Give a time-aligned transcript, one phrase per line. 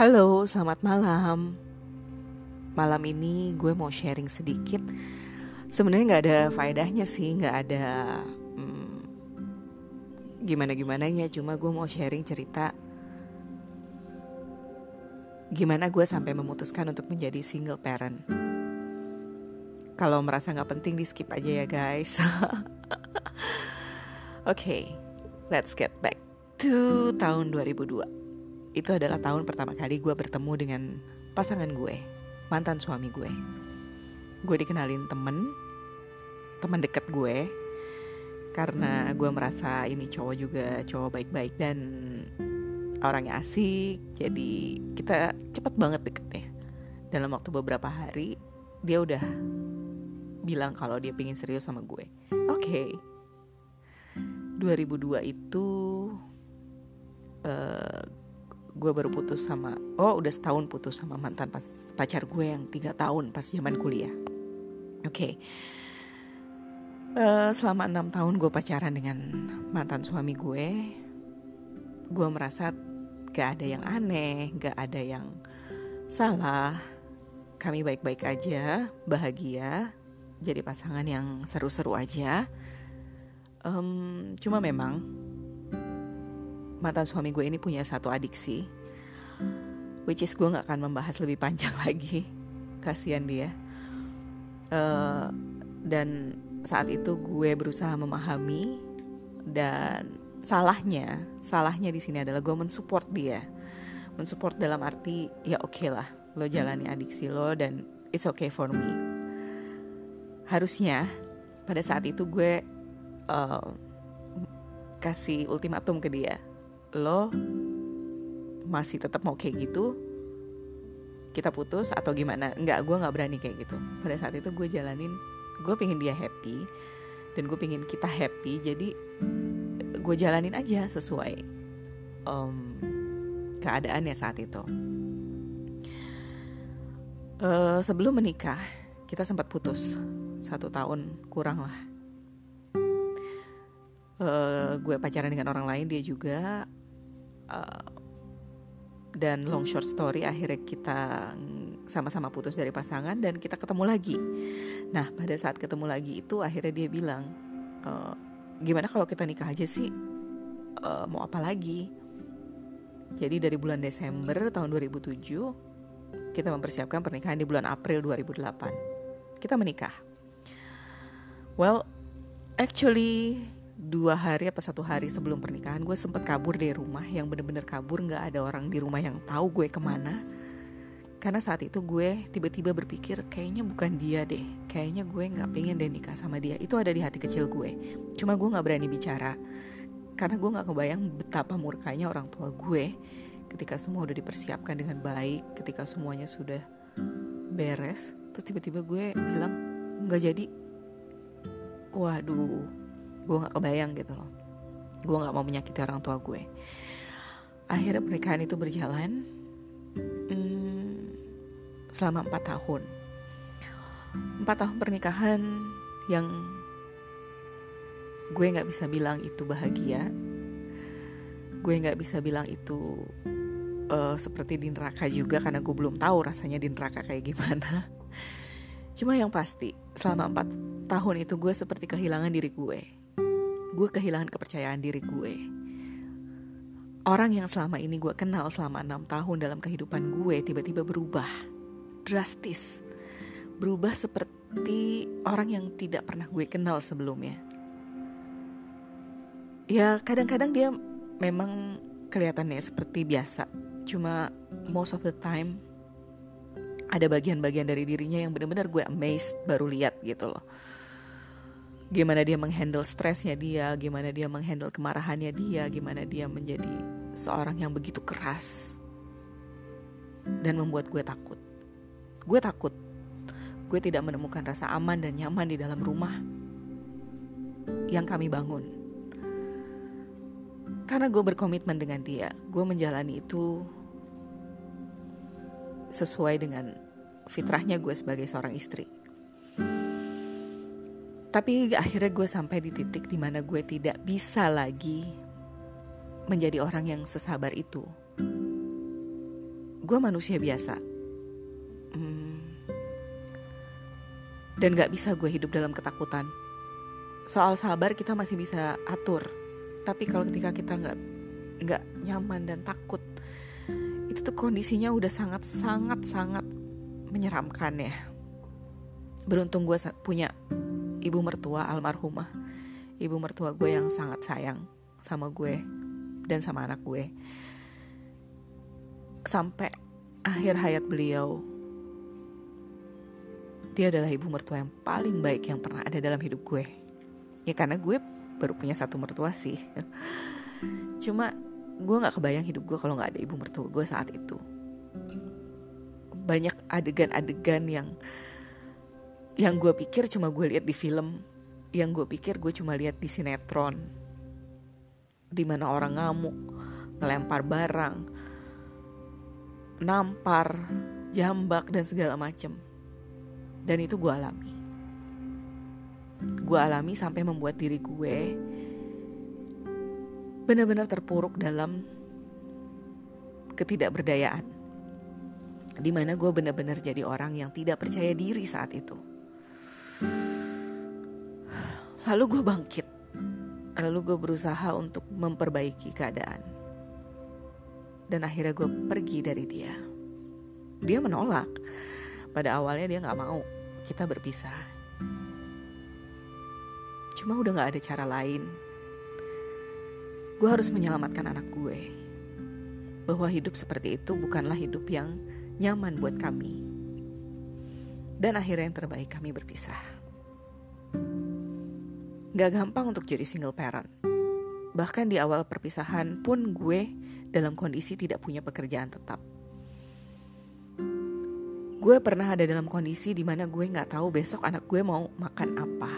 [0.00, 1.60] Halo, selamat malam.
[2.72, 4.80] Malam ini gue mau sharing sedikit.
[5.68, 8.16] Sebenarnya nggak ada faedahnya sih, nggak ada
[8.56, 8.96] hmm,
[10.40, 11.28] gimana gimananya.
[11.28, 12.72] Cuma gue mau sharing cerita
[15.52, 18.24] gimana gue sampai memutuskan untuk menjadi single parent.
[20.00, 22.24] Kalau merasa nggak penting di skip aja ya guys.
[24.48, 24.82] Oke, okay,
[25.52, 26.16] let's get back
[26.56, 28.19] to tahun 2002
[28.70, 30.82] itu adalah tahun pertama kali gue bertemu dengan
[31.34, 31.96] pasangan gue,
[32.50, 33.30] mantan suami gue.
[34.46, 35.50] Gue dikenalin temen,
[36.62, 37.50] teman deket gue,
[38.54, 41.78] karena gue merasa ini cowok juga cowok baik-baik dan
[43.00, 44.52] orangnya asik, jadi
[44.94, 46.46] kita cepet banget deketnya.
[47.10, 48.38] Dalam waktu beberapa hari,
[48.86, 49.22] dia udah
[50.46, 52.06] bilang kalau dia pingin serius sama gue.
[52.46, 52.88] Oke, okay.
[54.60, 55.66] 2002 itu
[57.48, 58.04] uh,
[58.74, 61.62] gue baru putus sama oh udah setahun putus sama mantan pas,
[61.94, 64.12] pacar gue yang tiga tahun pas zaman kuliah.
[65.06, 65.10] Oke.
[65.10, 65.32] Okay.
[67.16, 69.18] uh, eh, selama enam tahun gue pacaran dengan
[69.70, 70.68] mantan suami gue
[72.10, 72.74] gue merasa
[73.30, 75.26] gak ada yang aneh gak ada yang
[76.10, 76.74] salah.
[77.60, 79.92] Kami baik-baik aja bahagia
[80.40, 82.48] jadi pasangan yang seru-seru aja.
[83.60, 85.04] Um, cuma memang
[86.80, 88.80] mantan suami gue ini punya satu adiksi
[90.10, 92.26] which is gue gak akan membahas lebih panjang lagi.
[92.82, 93.54] Kasihan dia.
[94.74, 95.30] Uh,
[95.86, 96.34] dan
[96.66, 98.78] saat itu gue berusaha memahami
[99.46, 100.06] dan
[100.44, 103.38] salahnya salahnya di sini adalah gue mensupport dia.
[104.18, 108.66] Mensupport dalam arti ya oke okay lah lo jalani adiksi lo dan it's okay for
[108.70, 108.90] me.
[110.50, 111.06] Harusnya
[111.70, 112.62] pada saat itu gue
[113.30, 113.68] uh,
[114.98, 116.36] kasih ultimatum ke dia
[116.96, 117.30] lo
[118.70, 119.98] masih tetap mau kayak gitu
[121.30, 122.50] kita putus atau gimana?
[122.58, 123.76] Nggak gue nggak berani kayak gitu.
[124.02, 125.14] Pada saat itu gue jalanin
[125.60, 126.64] gue pengen dia happy
[127.36, 128.88] dan gue pengen kita happy jadi
[130.00, 131.44] gue jalanin aja sesuai
[132.24, 132.76] um,
[133.60, 134.62] keadaannya saat itu.
[137.40, 138.58] Uh, sebelum menikah
[139.08, 139.96] kita sempat putus
[140.40, 141.76] satu tahun kurang lah.
[144.20, 146.68] Uh, gue pacaran dengan orang lain dia juga
[147.50, 148.00] uh,
[149.14, 150.98] dan long short story akhirnya kita
[151.90, 154.16] sama-sama putus dari pasangan dan kita ketemu lagi.
[154.94, 157.26] Nah pada saat ketemu lagi itu akhirnya dia bilang,
[157.82, 157.90] e,
[158.62, 159.90] gimana kalau kita nikah aja sih?
[160.78, 161.90] E, mau apa lagi?
[163.18, 169.42] Jadi dari bulan Desember tahun 2007 kita mempersiapkan pernikahan di bulan April 2008.
[169.42, 169.92] Kita menikah.
[171.58, 171.82] Well,
[172.54, 173.42] actually
[173.80, 178.04] dua hari apa satu hari sebelum pernikahan gue sempet kabur dari rumah yang bener-bener kabur
[178.04, 180.20] nggak ada orang di rumah yang tahu gue ke mana.
[181.20, 184.44] Karena saat itu gue tiba-tiba berpikir kayaknya bukan dia deh.
[184.68, 186.60] Kayaknya gue nggak pengen deh nikah sama dia.
[186.60, 187.76] Itu ada di hati kecil gue.
[188.16, 189.36] Cuma gue nggak berani bicara.
[190.16, 192.92] Karena gue nggak kebayang betapa murkanya orang tua gue
[193.52, 196.60] ketika semua udah dipersiapkan dengan baik ketika semuanya sudah
[197.52, 198.16] beres.
[198.32, 199.52] Terus tiba-tiba gue bilang
[200.08, 200.44] nggak jadi.
[201.92, 202.79] Waduh
[203.24, 204.30] gue nggak kebayang gitu loh.
[205.04, 206.42] Gue nggak mau menyakiti orang tua gue.
[207.70, 209.22] Akhirnya pernikahan itu berjalan
[210.28, 210.96] hmm,
[211.88, 212.82] selama empat tahun.
[214.42, 215.40] Empat tahun pernikahan
[216.10, 216.26] yang
[218.34, 220.10] gue nggak bisa bilang itu bahagia.
[221.60, 223.04] Gue nggak bisa bilang itu
[223.92, 227.86] uh, seperti di neraka juga karena gue belum tahu rasanya di neraka kayak gimana.
[228.98, 230.48] Cuma yang pasti selama empat
[230.90, 232.99] tahun itu gue seperti kehilangan diri gue
[233.80, 235.34] gue kehilangan kepercayaan diri gue.
[237.08, 241.24] Orang yang selama ini gue kenal selama enam tahun dalam kehidupan gue tiba-tiba berubah
[242.04, 242.84] drastis,
[243.56, 247.40] berubah seperti orang yang tidak pernah gue kenal sebelumnya.
[249.64, 250.68] Ya kadang-kadang dia
[251.16, 251.80] memang
[252.12, 253.48] kelihatannya seperti biasa,
[253.88, 254.28] cuma
[254.68, 255.56] most of the time
[256.92, 260.44] ada bagian-bagian dari dirinya yang benar-benar gue amazed baru lihat gitu loh
[261.90, 266.70] gimana dia menghandle stresnya dia, gimana dia menghandle kemarahannya dia, gimana dia menjadi
[267.18, 268.78] seorang yang begitu keras
[270.46, 271.38] dan membuat gue takut.
[272.22, 272.70] Gue takut.
[273.66, 276.14] Gue tidak menemukan rasa aman dan nyaman di dalam rumah
[277.90, 278.62] yang kami bangun.
[280.86, 283.62] Karena gue berkomitmen dengan dia, gue menjalani itu
[285.90, 286.70] sesuai dengan
[287.26, 288.99] fitrahnya gue sebagai seorang istri.
[291.30, 295.06] Tapi akhirnya gue sampai di titik di mana gue tidak bisa lagi
[296.26, 297.86] menjadi orang yang sesabar itu.
[299.90, 300.78] gue manusia biasa.
[301.98, 302.38] Hmm,
[304.62, 306.30] dan gak bisa gue hidup dalam ketakutan.
[307.26, 309.26] Soal sabar kita masih bisa atur.
[309.82, 310.98] Tapi kalau ketika kita nggak
[311.66, 313.02] nggak nyaman dan takut
[314.10, 316.44] itu tuh kondisinya udah sangat sangat sangat
[317.10, 317.94] menyeramkan ya.
[319.26, 320.30] Beruntung gue punya
[321.00, 322.28] ibu mertua almarhumah.
[323.00, 324.68] Ibu mertua gue yang sangat sayang
[325.00, 325.56] sama gue
[326.28, 327.08] dan sama anak gue.
[329.24, 329.72] Sampai
[330.20, 331.40] akhir hayat beliau
[333.72, 336.64] dia adalah ibu mertua yang paling baik yang pernah ada dalam hidup gue.
[337.48, 337.96] Ya karena gue
[338.36, 339.56] baru punya satu mertua sih.
[341.02, 341.32] Cuma
[341.80, 344.36] gue nggak kebayang hidup gue kalau nggak ada ibu mertua gue saat itu.
[346.28, 347.88] Banyak adegan-adegan yang
[349.38, 351.22] yang gue pikir cuma gue lihat di film
[351.70, 353.78] yang gue pikir gue cuma lihat di sinetron.
[355.30, 356.36] Di mana orang ngamuk
[356.98, 357.96] ngelempar barang
[359.80, 360.68] nampar
[361.14, 362.58] jambak dan segala macem.
[363.64, 364.52] Dan itu gue alami.
[366.44, 368.16] Gue alami sampai membuat diri gue
[370.44, 371.86] benar-benar terpuruk dalam
[373.54, 374.44] ketidakberdayaan.
[375.80, 379.09] Di mana gue benar-benar jadi orang yang tidak percaya diri saat itu
[382.10, 382.86] Lalu gue bangkit.
[383.78, 386.42] Lalu gue berusaha untuk memperbaiki keadaan.
[388.10, 389.70] Dan akhirnya gue pergi dari dia.
[390.82, 391.46] Dia menolak.
[392.34, 393.38] Pada awalnya dia gak mau
[393.86, 394.58] kita berpisah.
[397.14, 398.42] Cuma udah gak ada cara lain.
[400.42, 401.94] Gue harus menyelamatkan anak gue.
[403.06, 405.14] Bahwa hidup seperti itu bukanlah hidup yang
[405.62, 406.66] nyaman buat kami.
[408.18, 409.99] Dan akhirnya yang terbaik kami berpisah.
[412.30, 413.90] Gak gampang untuk jadi single parent.
[414.70, 416.86] Bahkan di awal perpisahan pun gue
[417.26, 419.18] dalam kondisi tidak punya pekerjaan tetap.
[421.82, 425.50] Gue pernah ada dalam kondisi di mana gue gak tahu besok anak gue mau makan
[425.58, 425.94] apa.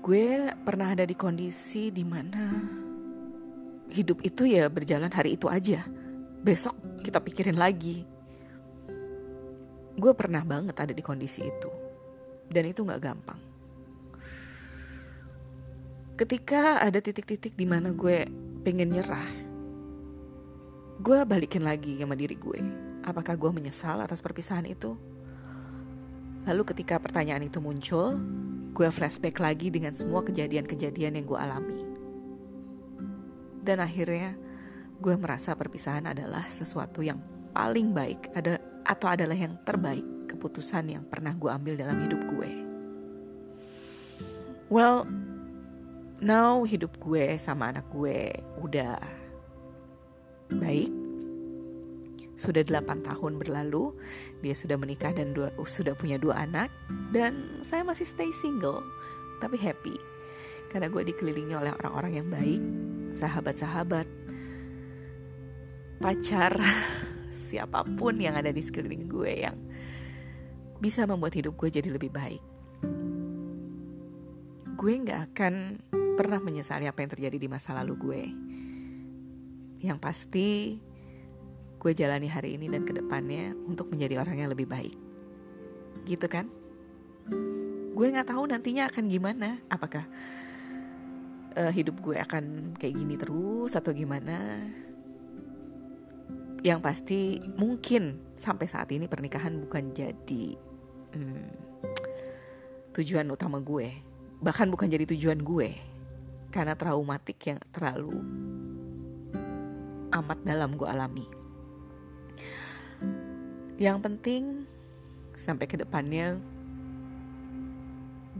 [0.00, 2.48] Gue pernah ada di kondisi di mana
[3.92, 5.84] hidup itu ya berjalan hari itu aja.
[6.40, 8.08] Besok kita pikirin lagi.
[10.00, 11.68] Gue pernah banget ada di kondisi itu.
[12.48, 13.45] Dan itu gak gampang
[16.16, 18.24] ketika ada titik-titik di mana gue
[18.64, 19.30] pengen nyerah,
[21.04, 22.60] gue balikin lagi sama diri gue.
[23.04, 24.96] Apakah gue menyesal atas perpisahan itu?
[26.48, 28.16] Lalu ketika pertanyaan itu muncul,
[28.72, 31.80] gue flashback lagi dengan semua kejadian-kejadian yang gue alami.
[33.60, 34.40] Dan akhirnya
[34.96, 37.20] gue merasa perpisahan adalah sesuatu yang
[37.52, 38.56] paling baik ada
[38.88, 42.50] atau adalah yang terbaik keputusan yang pernah gue ambil dalam hidup gue.
[44.66, 45.06] Well,
[46.24, 48.32] now hidup gue sama anak gue
[48.62, 48.96] udah
[50.56, 50.92] baik.
[52.36, 53.96] Sudah 8 tahun berlalu,
[54.44, 56.68] dia sudah menikah dan dua, sudah punya dua anak
[57.08, 58.84] dan saya masih stay single
[59.40, 59.96] tapi happy
[60.68, 62.60] karena gue dikelilingi oleh orang-orang yang baik,
[63.16, 64.04] sahabat-sahabat,
[66.02, 66.52] pacar,
[67.32, 69.56] siapa pun yang ada di sekeliling gue yang
[70.76, 72.42] bisa membuat hidup gue jadi lebih baik.
[74.76, 75.80] Gue gak akan
[76.16, 78.22] pernah menyesali apa yang terjadi di masa lalu gue.
[79.84, 80.48] Yang pasti
[81.76, 84.96] gue jalani hari ini dan ke depannya untuk menjadi orang yang lebih baik.
[86.08, 86.48] Gitu kan?
[87.92, 89.60] Gue gak tahu nantinya akan gimana.
[89.68, 90.08] Apakah
[91.60, 94.64] uh, hidup gue akan kayak gini terus atau gimana?
[96.64, 97.20] Yang pasti
[97.60, 100.44] mungkin sampai saat ini pernikahan bukan jadi
[101.12, 101.48] hmm,
[102.96, 103.92] tujuan utama gue.
[104.40, 105.95] Bahkan bukan jadi tujuan gue
[106.56, 108.16] karena traumatik yang terlalu
[110.08, 111.28] amat dalam gue alami.
[113.76, 114.64] Yang penting
[115.36, 116.40] sampai ke depannya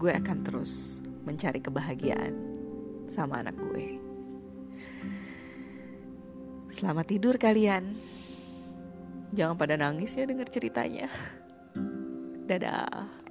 [0.01, 2.33] gue akan terus mencari kebahagiaan
[3.05, 4.01] sama anak gue.
[6.73, 7.85] Selamat tidur kalian.
[9.37, 11.13] Jangan pada nangis ya denger ceritanya.
[12.49, 13.26] Dadah.